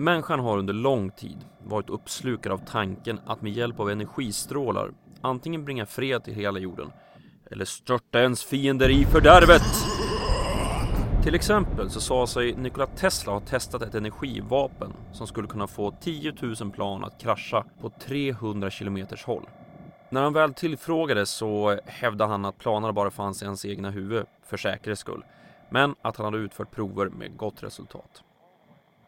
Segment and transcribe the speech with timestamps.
[0.00, 5.64] Människan har under lång tid varit uppslukad av tanken att med hjälp av energistrålar antingen
[5.64, 6.92] bringa fred till hela jorden
[7.50, 9.62] eller störta ens fiender i fördärvet.
[11.22, 15.94] Till exempel så sa sig Nikola Tesla ha testat ett energivapen som skulle kunna få
[16.00, 19.48] 10 000 plan att krascha på 300 kilometers håll.
[20.10, 24.26] När han väl tillfrågades så hävdade han att planerna bara fanns i hans egna huvud
[24.46, 25.24] för säkerhets skull,
[25.70, 28.22] men att han hade utfört prover med gott resultat.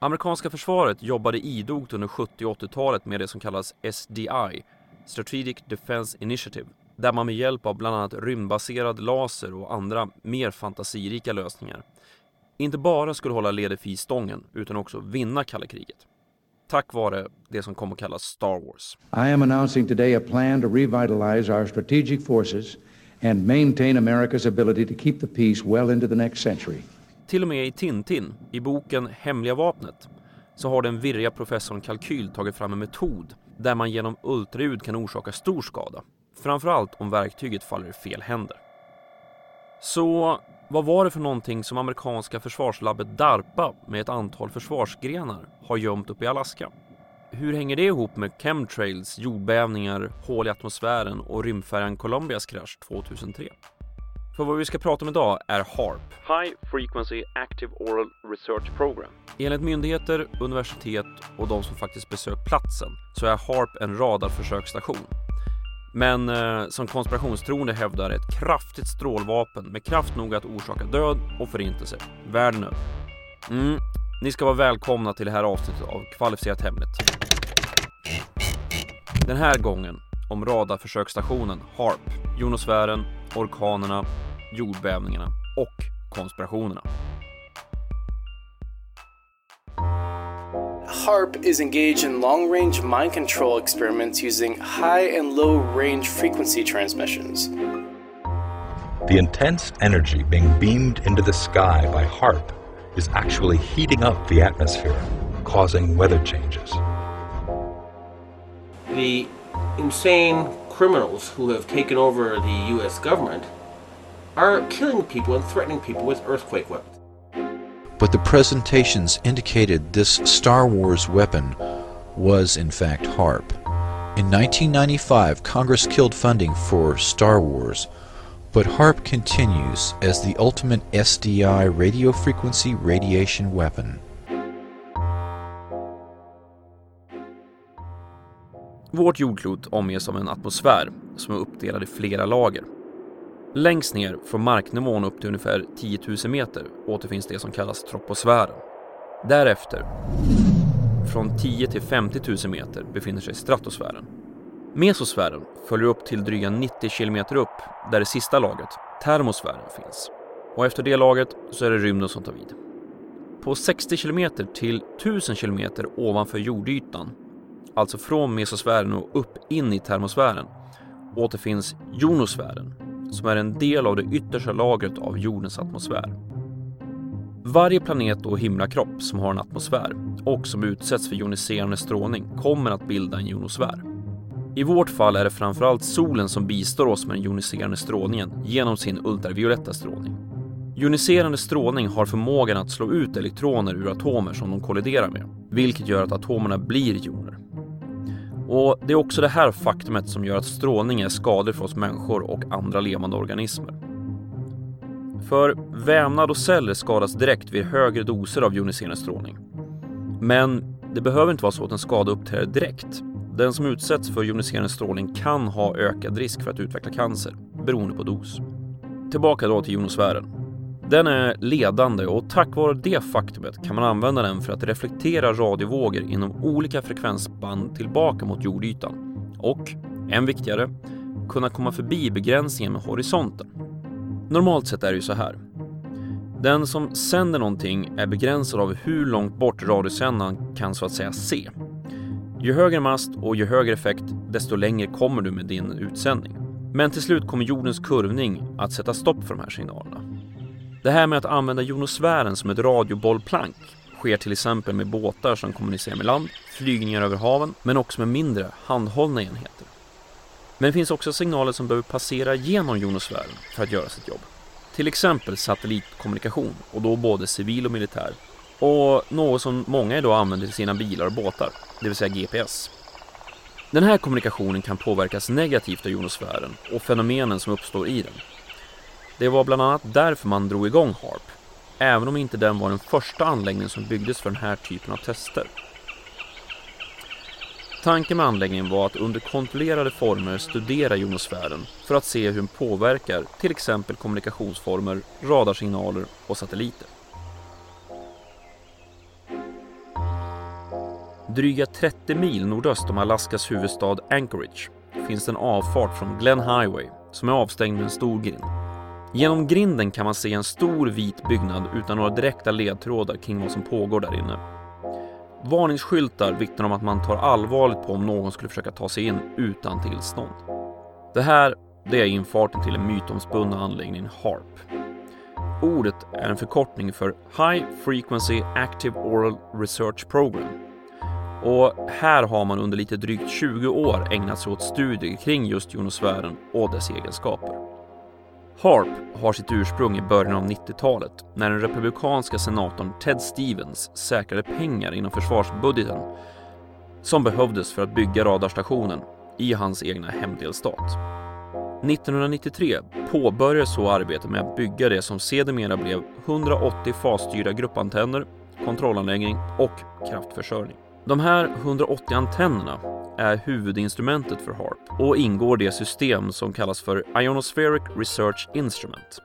[0.02, 4.64] Amerikanska försvaret jobbade idogt under 70 och 80-talet med det som kallas SDI,
[5.06, 6.66] Strategic Defense Initiative,
[6.96, 11.82] där man med hjälp av bland annat rymdbaserad laser och andra mer fantasirika lösningar
[12.56, 16.06] inte bara skulle hålla Ledefi i stången utan också vinna kalla kriget.
[16.68, 18.98] Tack vare det som kom att kallas Star Wars.
[19.16, 22.76] I am announcing today a plan to revitalize our strategic forces
[23.22, 26.82] and maintain America's ability to keep the peace well into the next century.
[27.32, 30.08] Till och med i Tintin, i boken Hemliga vapnet,
[30.54, 34.96] så har den virriga professorn Kalkyl tagit fram en metod där man genom ultraljud kan
[34.96, 36.02] orsaka stor skada.
[36.42, 38.56] Framförallt om verktyget faller i fel händer.
[39.80, 45.76] Så vad var det för någonting som amerikanska försvarslabbet DARPA med ett antal försvarsgrenar har
[45.76, 46.70] gömt uppe i Alaska?
[47.30, 53.48] Hur hänger det ihop med chemtrails, jordbävningar, hål i atmosfären och rymdfärjan Columbias krasch 2003?
[54.36, 59.10] För vad vi ska prata om idag är HARP, High Frequency Active Oral Research Program.
[59.38, 61.06] Enligt myndigheter, universitet
[61.38, 65.06] och de som faktiskt besökt platsen så är HARP en radarförsöksstation
[65.94, 71.48] men eh, som konspirationstroende hävdar ett kraftigt strålvapen med kraft nog att orsaka död och
[71.48, 71.96] förintelse
[72.32, 72.76] världen över.
[73.50, 73.78] Mm,
[74.22, 76.88] ni ska vara välkomna till det här avsnittet av Kvalificerat Hemligt.
[79.26, 82.00] Den här gången om radarförsöksstationen HARP,
[82.38, 83.04] jonosfären,
[83.36, 84.04] orkanerna,
[84.52, 86.82] jordbävningarna och konspirationerna.
[90.86, 96.62] HARP is engaged in long range mind control experiments using high and low range frequency
[96.62, 97.48] transmissions.
[99.08, 102.52] The intense energy being beamed into the sky by HARP
[102.96, 105.02] is actually heating up the atmosphere,
[105.44, 106.70] causing weather changes.
[108.90, 109.26] The
[109.78, 113.44] insane criminals who have taken over the US government
[114.36, 116.92] are killing people and threatening people with earthquake weapons
[118.02, 121.54] but the presentations indicated this Star Wars weapon
[122.16, 123.52] was in fact HARP.
[124.18, 127.86] In 1995, Congress killed funding for Star Wars,
[128.50, 134.00] but HARP continues as the ultimate SDI radio frequency radiation weapon.
[138.94, 142.64] Vårt jordklot omges av en atmosfär som är uppdelad i flera lager.
[143.54, 148.54] Längst ner från marknivån upp till ungefär 10 000 meter återfinns det som kallas troposfären.
[149.28, 149.84] Därefter,
[151.12, 154.06] från 10 till 50 000 meter befinner sig stratosfären.
[154.74, 158.70] Mesosfären följer upp till dryga 90 kilometer upp där det sista lagret,
[159.04, 160.10] termosfären, finns.
[160.56, 162.54] Och efter det lagret så är det rymden som tar vid.
[163.42, 167.10] På 60 kilometer till 1000 kilometer ovanför jordytan,
[167.74, 170.46] alltså från mesosfären och upp in i termosfären,
[171.16, 172.74] återfinns jonosfären
[173.10, 176.14] som är en del av det yttersta lagret av jordens atmosfär.
[177.44, 179.92] Varje planet och himlakropp som har en atmosfär
[180.24, 183.82] och som utsätts för joniserande strålning kommer att bilda en jonosfär.
[184.56, 188.76] I vårt fall är det framförallt solen som bistår oss med den joniserande strålningen genom
[188.76, 190.16] sin ultravioletta strålning.
[190.76, 195.88] Joniserande strålning har förmågan att slå ut elektroner ur atomer som de kolliderar med, vilket
[195.88, 197.41] gör att atomerna blir joner.
[198.54, 201.76] Och det är också det här faktumet som gör att strålning är skadlig för oss
[201.76, 203.74] människor och andra levande organismer.
[205.28, 209.38] För vävnad och celler skadas direkt vid högre doser av joniserande strålning.
[210.20, 213.02] Men det behöver inte vara så att en skada uppträder direkt.
[213.36, 217.34] Den som utsätts för joniserande strålning kan ha ökad risk för att utveckla cancer
[217.66, 218.40] beroende på dos.
[219.10, 220.41] Tillbaka då till jonosfären.
[220.92, 225.32] Den är ledande och tack vare det faktumet kan man använda den för att reflektera
[225.32, 229.18] radiovågor inom olika frekvensband tillbaka mot jordytan.
[229.38, 229.70] Och,
[230.10, 230.70] än viktigare,
[231.28, 233.46] kunna komma förbi begränsningen med horisonten.
[234.30, 235.38] Normalt sett är det ju så här.
[236.40, 241.12] Den som sänder någonting är begränsad av hur långt bort radiosändaren kan så att säga
[241.12, 241.50] se.
[242.40, 246.36] Ju högre mast och ju högre effekt, desto längre kommer du med din utsändning.
[246.74, 250.01] Men till slut kommer jordens kurvning att sätta stopp för de här signalerna.
[250.82, 253.56] Det här med att använda jonosfären som ett radiobollplank
[253.98, 258.08] sker till exempel med båtar som kommunicerar med land, flygningar över haven, men också med
[258.08, 259.66] mindre handhållna enheter.
[260.58, 264.20] Men det finns också signaler som behöver passera genom jonosfären för att göra sitt jobb.
[264.74, 268.12] Till exempel satellitkommunikation och då både civil och militär.
[268.58, 271.50] och något som många idag använder till sina bilar och båtar,
[271.80, 272.70] det vill säga GPS.
[273.70, 278.12] Den här kommunikationen kan påverkas negativt av jonosfären och fenomenen som uppstår i den.
[279.22, 281.22] Det var bland annat därför man drog igång HARP,
[281.78, 284.96] även om inte den var den första anläggningen som byggdes för den här typen av
[284.96, 285.46] tester.
[287.82, 292.46] Tanken med anläggningen var att under kontrollerade former studera jonosfären för att se hur den
[292.46, 296.86] påverkar till exempel kommunikationsformer, radarsignaler och satelliter.
[301.28, 304.70] Dryga 30 mil nordöst om Alaskas huvudstad Anchorage
[305.08, 308.61] finns en avfart från Glen Highway som är avstängd med en stor grind.
[309.14, 313.50] Genom grinden kan man se en stor vit byggnad utan några direkta ledtrådar kring vad
[313.50, 314.38] som pågår där inne.
[315.44, 319.18] Varningsskyltar vittnar om att man tar allvarligt på om någon skulle försöka ta sig in
[319.36, 320.32] utan tillstånd.
[321.14, 321.54] Det här
[321.84, 324.82] det är infarten till den mytomspunna anläggningen HARP.
[325.62, 330.48] Ordet är en förkortning för High Frequency Active Oral Research Program
[331.42, 335.74] och här har man under lite drygt 20 år ägnat sig åt studier kring just
[335.74, 337.71] jonosfären och dess egenskaper.
[338.60, 338.88] HARP
[339.20, 344.94] har sitt ursprung i början av 90-talet när den republikanska senatorn Ted Stevens säkrade pengar
[344.94, 346.00] inom försvarsbudgeten
[347.02, 349.00] som behövdes för att bygga radarstationen
[349.38, 350.92] i hans egna hemdelstat.
[351.82, 352.78] 1993
[353.10, 358.26] påbörjades så arbetet med att bygga det som sedermera blev 180 fasstyrda gruppantenner,
[358.64, 360.76] kontrollanläggning och kraftförsörjning.
[361.04, 362.78] De här 180 antennerna
[363.18, 369.18] är huvudinstrumentet för HARP och ingår det system som kallas för Ionospheric Research Instrument.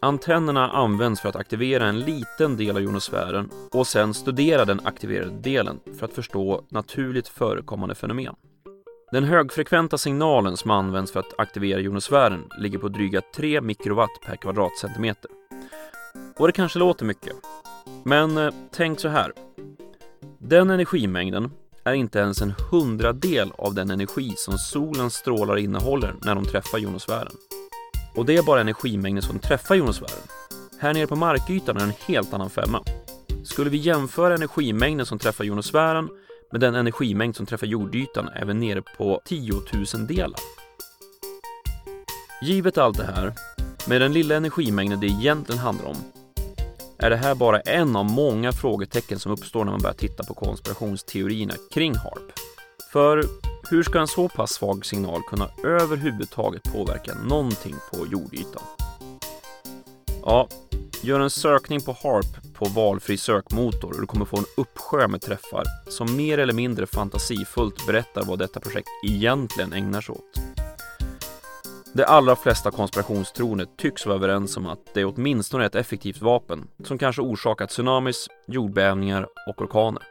[0.00, 5.30] Antennerna används för att aktivera en liten del av jonosfären och sedan studera den aktiverade
[5.30, 8.34] delen för att förstå naturligt förekommande fenomen.
[9.12, 14.36] Den högfrekventa signalen som används för att aktivera jonosfären ligger på dryga 3 mikrowatt per
[14.36, 15.30] kvadratcentimeter.
[16.38, 17.32] Och det kanske låter mycket,
[18.04, 19.32] men eh, tänk så här.
[20.38, 21.50] Den energimängden
[21.84, 26.78] är inte ens en hundradel av den energi som solens strålar innehåller när de träffar
[26.78, 27.32] jonosfären.
[28.14, 30.22] Och det är bara energimängden som träffar jonosfären.
[30.80, 32.82] Här nere på markytan är en helt annan femma.
[33.44, 36.08] Skulle vi jämföra energimängden som träffar jonosfären
[36.52, 40.40] med den energimängd som träffar jordytan är vi nere på tiotusendelar.
[42.42, 43.32] Givet allt det här,
[43.88, 45.96] med den lilla energimängden det egentligen handlar om,
[46.98, 50.34] är det här bara en av många frågetecken som uppstår när man börjar titta på
[50.34, 52.32] konspirationsteorierna kring HARP.
[52.92, 53.24] För
[53.70, 58.62] hur ska en så pass svag signal kunna överhuvudtaget påverka någonting på jordytan?
[60.22, 60.48] Ja,
[61.02, 65.22] gör en sökning på HARP på valfri sökmotor och du kommer få en uppsjö med
[65.22, 70.47] träffar som mer eller mindre fantasifullt berättar vad detta projekt egentligen ägnar sig åt.
[71.98, 76.68] De allra flesta konspirationstroende tycks vara överens om att det åtminstone är ett effektivt vapen
[76.84, 80.02] som kanske orsakat tsunamis, jordbävningar och orkaner.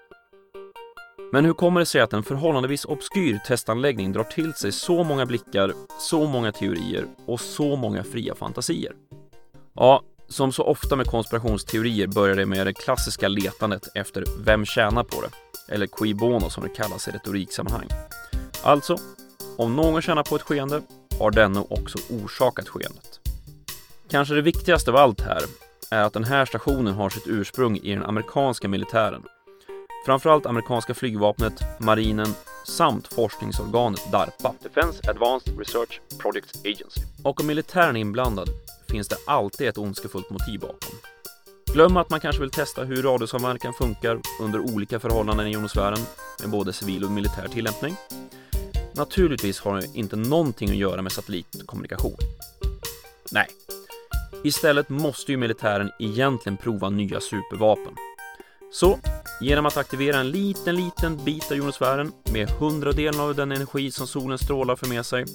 [1.31, 5.25] Men hur kommer det sig att en förhållandevis obskyr testanläggning drar till sig så många
[5.25, 8.94] blickar, så många teorier och så många fria fantasier?
[9.75, 15.04] Ja, som så ofta med konspirationsteorier börjar det med det klassiska letandet efter vem tjänar
[15.04, 15.30] på det?
[15.74, 17.88] Eller qui bono som det kallas i retoriksammanhang.
[18.63, 18.98] Alltså,
[19.57, 20.81] om någon tjänar på ett skeende
[21.19, 23.19] har denne också orsakat skeendet.
[24.09, 25.41] Kanske det viktigaste av allt här
[25.91, 29.23] är att den här stationen har sitt ursprung i den amerikanska militären.
[30.05, 32.33] Framförallt amerikanska flygvapnet, marinen
[32.65, 37.01] samt forskningsorganet DARPA, Defense Advanced Research Projects Agency.
[37.24, 38.50] Och om militären är inblandad
[38.89, 40.97] finns det alltid ett ondskefullt motiv bakom.
[41.74, 46.00] Glöm att man kanske vill testa hur radiosamverkan funkar under olika förhållanden i ionosfären
[46.39, 47.95] med både civil och militär tillämpning.
[48.98, 52.18] Naturligtvis har det inte någonting att göra med satellitkommunikation.
[53.32, 53.48] Nej.
[54.44, 57.96] Istället måste ju militären egentligen prova nya supervapen.
[58.72, 59.00] Så,
[59.42, 64.08] genom att aktivera en liten, liten bit av jonosfären med hundradelen av den energi som
[64.08, 65.25] solens strålar för med sig,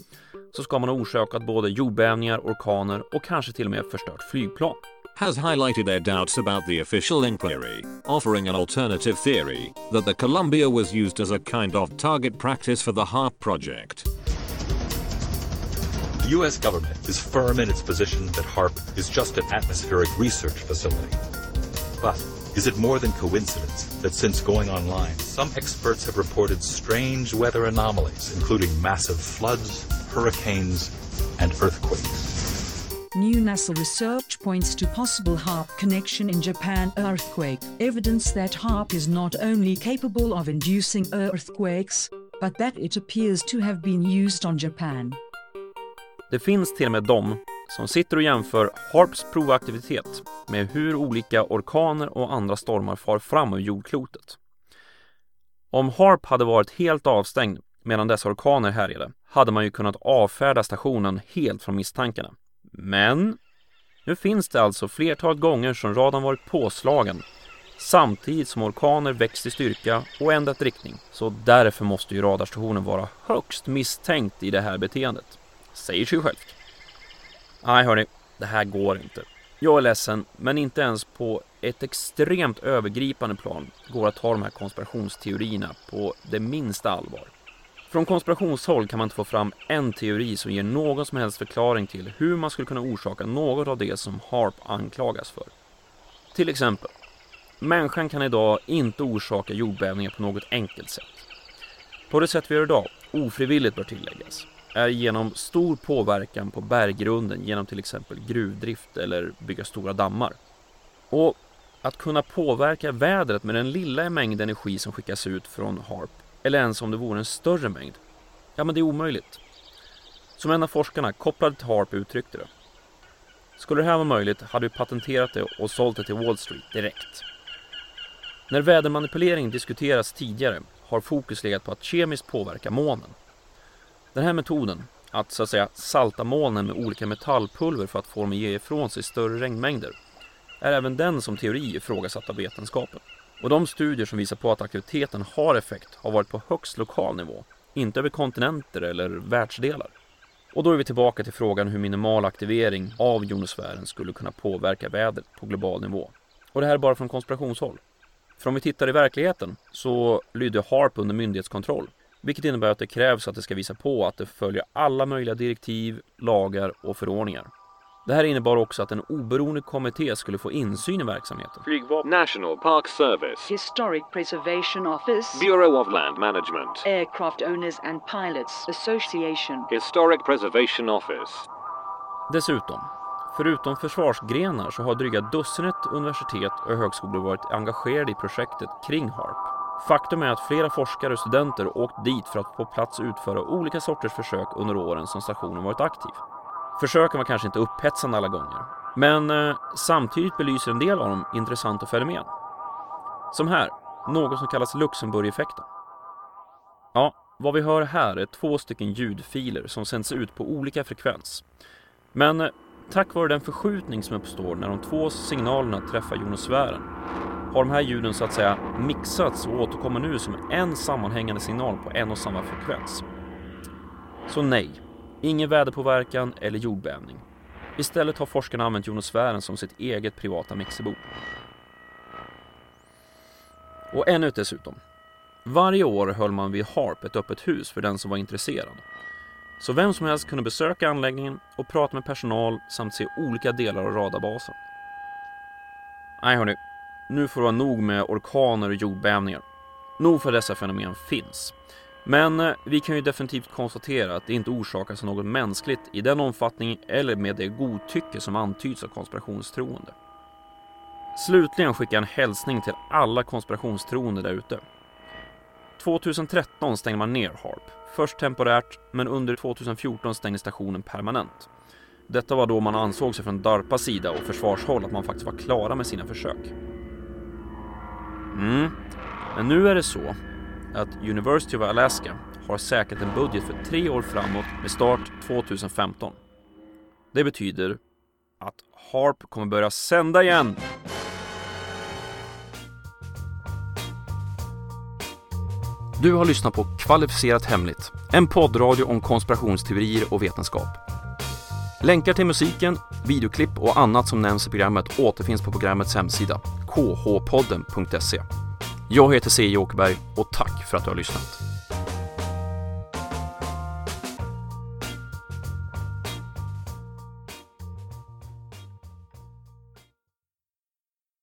[0.56, 4.74] så ska man ha orsakat både jordbävningar, orkaner och kanske till och med förstört flygplan.
[5.16, 10.68] Has highlighted their doubts about the official inquiry, offering an alternative theory that the Columbia
[10.68, 14.04] was used as a kind of target practice for the HARP project.
[16.22, 20.52] The US government is firm in its position that HARP is just an atmospheric research
[20.54, 21.16] facility.
[22.00, 22.16] But
[22.56, 27.66] is it more than coincidence that since going online, some experts have reported strange weather
[27.66, 30.90] anomalies, including massive floods, hurricanes,
[31.38, 32.31] and earthquakes?
[33.14, 39.08] New NASA research points to possible HARP connection in Japan earthquake, evidence that HARP is
[39.08, 44.58] not only capable of inducing earthquakes, but that it appears to have been used on
[44.58, 45.14] Japan.
[46.30, 47.36] Det finns till och med de
[47.68, 53.52] som sitter och jämför HARPs provaktivitet med hur olika orkaner och andra stormar far fram
[53.52, 54.38] över jordklotet.
[55.70, 60.62] Om HARP hade varit helt avstängd medan dessa orkaner härjade hade man ju kunnat avfärda
[60.62, 62.34] stationen helt från misstankarna.
[62.72, 63.38] Men
[64.04, 67.22] nu finns det alltså flertalet gånger som radarn varit påslagen
[67.78, 70.94] samtidigt som orkaner växt i styrka och ändrat riktning.
[71.12, 75.38] Så därför måste ju radarstationen vara högst misstänkt i det här beteendet.
[75.72, 76.54] Säger sig självt.
[77.64, 78.06] Nej hörni,
[78.38, 79.22] det här går inte.
[79.58, 84.42] Jag är ledsen, men inte ens på ett extremt övergripande plan går att ta de
[84.42, 87.28] här konspirationsteorierna på det minsta allvar.
[87.92, 91.86] Från konspirationshåll kan man inte få fram en teori som ger någon som helst förklaring
[91.86, 95.44] till hur man skulle kunna orsaka något av det som HARP anklagas för.
[96.34, 96.90] Till exempel,
[97.58, 101.04] människan kan idag inte orsaka jordbävningar på något enkelt sätt.
[102.10, 107.44] På det sätt vi gör idag, ofrivilligt bör tilläggas, är genom stor påverkan på berggrunden
[107.44, 110.32] genom till exempel gruvdrift eller bygga stora dammar.
[111.08, 111.34] Och
[111.82, 116.58] att kunna påverka vädret med den lilla mängd energi som skickas ut från HARP eller
[116.58, 117.94] ens om det vore en större mängd.
[118.54, 119.40] Ja, men det är omöjligt.
[120.36, 122.48] Som en av forskarna kopplade till HARP uttryckte det.
[123.56, 126.72] Skulle det här vara möjligt hade vi patenterat det och sålt det till Wall Street
[126.72, 127.22] direkt.
[128.50, 133.10] När vädermanipulering diskuterats tidigare har fokus legat på att kemiskt påverka månen.
[134.12, 138.20] Den här metoden, att så att säga salta molnen med olika metallpulver för att få
[138.20, 139.90] dem att ge ifrån sig större regnmängder,
[140.60, 143.00] är även den som teori ifrågasatt av vetenskapen.
[143.42, 147.16] Och de studier som visar på att aktiviteten har effekt har varit på högst lokal
[147.16, 147.44] nivå,
[147.74, 149.90] inte över kontinenter eller världsdelar.
[150.54, 154.88] Och då är vi tillbaka till frågan hur minimal aktivering av jonosfären skulle kunna påverka
[154.88, 156.10] vädret på global nivå.
[156.52, 157.78] Och det här är bara från konspirationshåll.
[158.38, 162.86] För om vi tittar i verkligheten så lyder HARP under myndighetskontroll, vilket innebär att det
[162.86, 167.46] krävs att det ska visa på att det följer alla möjliga direktiv, lagar och förordningar.
[168.04, 171.62] Det här innebar också att en oberoende kommitté skulle få insyn i verksamheten.
[171.64, 172.10] Flygvapen.
[172.10, 173.50] National Park Service.
[173.50, 176.82] Historic Preservation Office, Bureau of Land Management.
[176.86, 181.32] Aircraft Owners and Pilots Association, Historic Preservation Office.
[182.32, 182.80] Dessutom,
[183.36, 189.36] förutom försvarsgrenar så har dryga dussinet universitet och högskolor varit engagerade i projektet kring HARP.
[189.88, 193.80] Faktum är att flera forskare och studenter åkt dit för att på plats utföra olika
[193.80, 196.12] sorters försök under åren som stationen varit aktiv.
[196.80, 198.64] Försöken var kanske inte upphetsande alla gånger,
[198.96, 202.24] men eh, samtidigt belyser en del av dem intressanta fenomen.
[203.32, 203.70] Som här,
[204.08, 205.64] något som kallas Luxemburgeffekten.
[206.94, 211.44] Ja, vad vi hör här är två stycken ljudfiler som sänds ut på olika frekvens.
[212.12, 212.48] Men eh,
[212.90, 216.82] tack vare den förskjutning som uppstår när de två signalerna träffar jonosfären
[217.52, 221.76] har de här ljuden så att säga mixats och återkommer nu som en sammanhängande signal
[221.84, 223.04] på en och samma frekvens.
[224.28, 224.70] Så nej,
[225.22, 227.16] ingen väderpåverkan eller jordbävning.
[227.78, 230.96] Istället har forskarna använt jonosfären som sitt eget privata mixerbord.
[233.92, 234.74] Och ännu ett dessutom.
[235.44, 238.76] Varje år höll man vid HARP ett öppet hus för den som var intresserad.
[239.60, 243.84] Så vem som helst kunde besöka anläggningen och prata med personal samt se olika delar
[243.84, 244.54] av radarbasen.
[246.22, 246.56] Nej hörni,
[247.08, 249.42] nu får det vara nog med orkaner och jordbävningar.
[249.98, 251.54] Nog för dessa fenomen finns.
[252.04, 256.00] Men eh, vi kan ju definitivt konstatera att det inte orsakas av något mänskligt i
[256.00, 259.94] den omfattning eller med det godtycke som antyds av konspirationstroende.
[261.26, 264.60] Slutligen skickar jag en hälsning till alla konspirationstroende där ute.
[265.82, 267.70] 2013 stängde man ner HARP.
[267.96, 271.48] Först temporärt, men under 2014 stängde stationen permanent.
[272.06, 275.32] Detta var då man ansåg sig från DARPAs sida och försvarshåll att man faktiskt var
[275.32, 276.52] klara med sina försök.
[278.38, 278.70] Mm.
[279.36, 280.14] Men nu är det så
[280.74, 286.12] att University of Alaska har säkrat en budget för tre år framåt med start 2015.
[287.12, 287.78] Det betyder
[288.40, 288.54] att
[288.92, 290.56] HARP kommer börja sända igen.
[296.02, 300.68] Du har lyssnat på Kvalificerat Hemligt, en poddradio om konspirationsteorier och vetenskap.
[301.82, 308.20] Länkar till musiken, videoklipp och annat som nämns i programmet återfinns på programmets hemsida, khpodden.se.
[308.94, 309.56] Jag heter C.
[309.56, 311.51] Åkerberg och tack för att du har lyssnat.